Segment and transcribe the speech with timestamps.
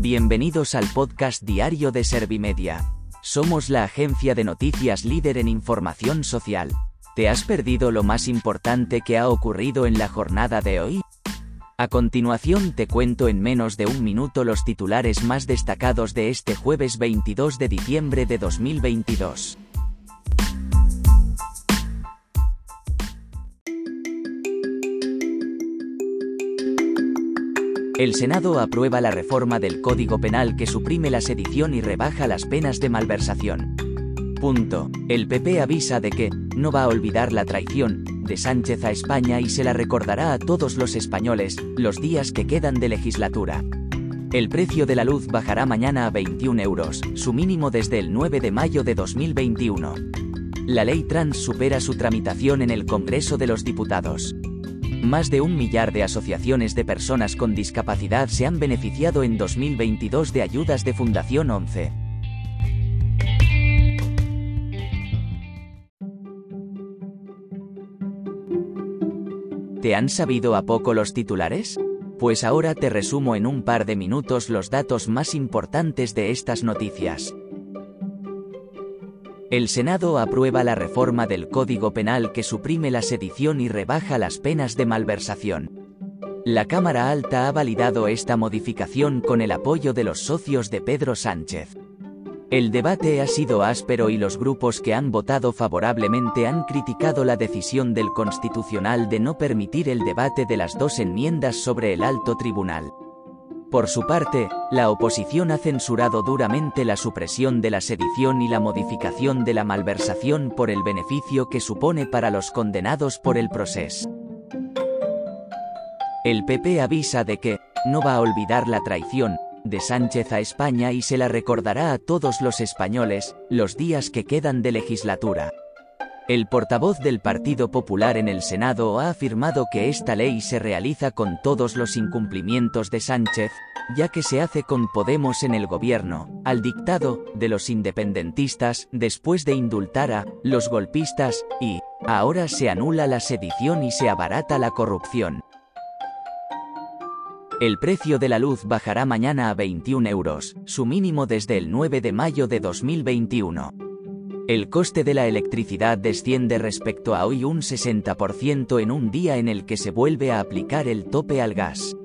[0.00, 2.90] Bienvenidos al podcast diario de Servimedia.
[3.20, 6.70] Somos la agencia de noticias líder en información social.
[7.14, 11.02] ¿Te has perdido lo más importante que ha ocurrido en la jornada de hoy?
[11.76, 16.54] A continuación te cuento en menos de un minuto los titulares más destacados de este
[16.54, 19.58] jueves 22 de diciembre de 2022.
[28.00, 32.46] El Senado aprueba la reforma del Código Penal que suprime la sedición y rebaja las
[32.46, 33.76] penas de malversación.
[34.40, 34.90] Punto.
[35.10, 39.38] El PP avisa de que no va a olvidar la traición de Sánchez a España
[39.38, 43.62] y se la recordará a todos los españoles los días que quedan de legislatura.
[44.32, 48.40] El precio de la luz bajará mañana a 21 euros, su mínimo desde el 9
[48.40, 49.94] de mayo de 2021.
[50.66, 54.34] La ley trans supera su tramitación en el Congreso de los Diputados.
[55.02, 60.32] Más de un millar de asociaciones de personas con discapacidad se han beneficiado en 2022
[60.32, 61.92] de ayudas de Fundación 11.
[69.80, 71.80] ¿Te han sabido a poco los titulares?
[72.18, 76.62] Pues ahora te resumo en un par de minutos los datos más importantes de estas
[76.62, 77.34] noticias.
[79.50, 84.38] El Senado aprueba la reforma del Código Penal que suprime la sedición y rebaja las
[84.38, 85.88] penas de malversación.
[86.44, 91.16] La Cámara Alta ha validado esta modificación con el apoyo de los socios de Pedro
[91.16, 91.76] Sánchez.
[92.52, 97.36] El debate ha sido áspero y los grupos que han votado favorablemente han criticado la
[97.36, 102.36] decisión del Constitucional de no permitir el debate de las dos enmiendas sobre el alto
[102.36, 102.92] tribunal.
[103.70, 108.58] Por su parte, la oposición ha censurado duramente la supresión de la sedición y la
[108.58, 114.10] modificación de la malversación por el beneficio que supone para los condenados por el proceso.
[116.24, 120.90] El PP avisa de que no va a olvidar la traición de Sánchez a España
[120.90, 125.49] y se la recordará a todos los españoles los días que quedan de legislatura.
[126.30, 131.10] El portavoz del Partido Popular en el Senado ha afirmado que esta ley se realiza
[131.10, 133.50] con todos los incumplimientos de Sánchez,
[133.96, 139.44] ya que se hace con Podemos en el gobierno, al dictado de los independentistas, después
[139.44, 144.70] de indultar a los golpistas, y ahora se anula la sedición y se abarata la
[144.70, 145.40] corrupción.
[147.60, 152.00] El precio de la luz bajará mañana a 21 euros, su mínimo desde el 9
[152.00, 153.89] de mayo de 2021.
[154.50, 159.46] El coste de la electricidad desciende respecto a hoy un 60% en un día en
[159.46, 161.96] el que se vuelve a aplicar el tope al gas.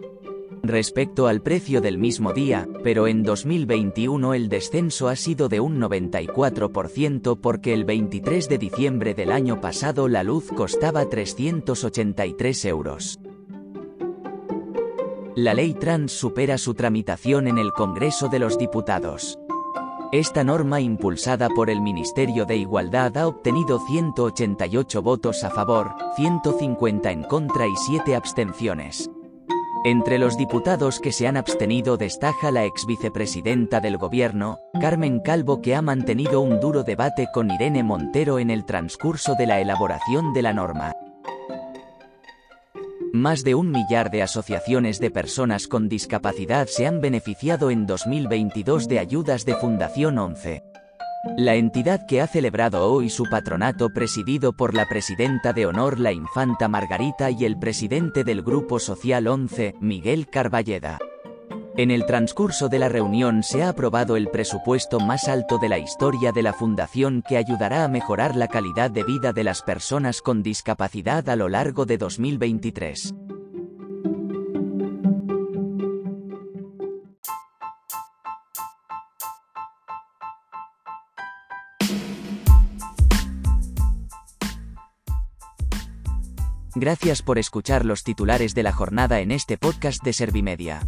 [0.62, 5.82] Respecto al precio del mismo día, pero en 2021 el descenso ha sido de un
[5.82, 13.20] 94% porque el 23 de diciembre del año pasado la luz costaba 383 euros.
[15.36, 19.40] La ley trans supera su tramitación en el Congreso de los Diputados.
[20.12, 27.12] Esta norma impulsada por el Ministerio de Igualdad ha obtenido 188 votos a favor, 150
[27.12, 29.10] en contra y 7 abstenciones.
[29.84, 35.62] Entre los diputados que se han abstenido destaca la ex vicepresidenta del gobierno, Carmen Calvo,
[35.62, 40.34] que ha mantenido un duro debate con Irene Montero en el transcurso de la elaboración
[40.34, 40.94] de la norma.
[43.16, 48.90] Más de un millar de asociaciones de personas con discapacidad se han beneficiado en 2022
[48.90, 50.66] de ayudas de Fundación 11.
[51.38, 56.12] La entidad que ha celebrado hoy su patronato presidido por la presidenta de honor la
[56.12, 61.00] infanta Margarita y el presidente del Grupo Social 11, Miguel Carballeda.
[61.78, 65.78] En el transcurso de la reunión se ha aprobado el presupuesto más alto de la
[65.78, 70.22] historia de la Fundación que ayudará a mejorar la calidad de vida de las personas
[70.22, 73.14] con discapacidad a lo largo de 2023.
[86.74, 90.88] Gracias por escuchar los titulares de la jornada en este podcast de Servimedia.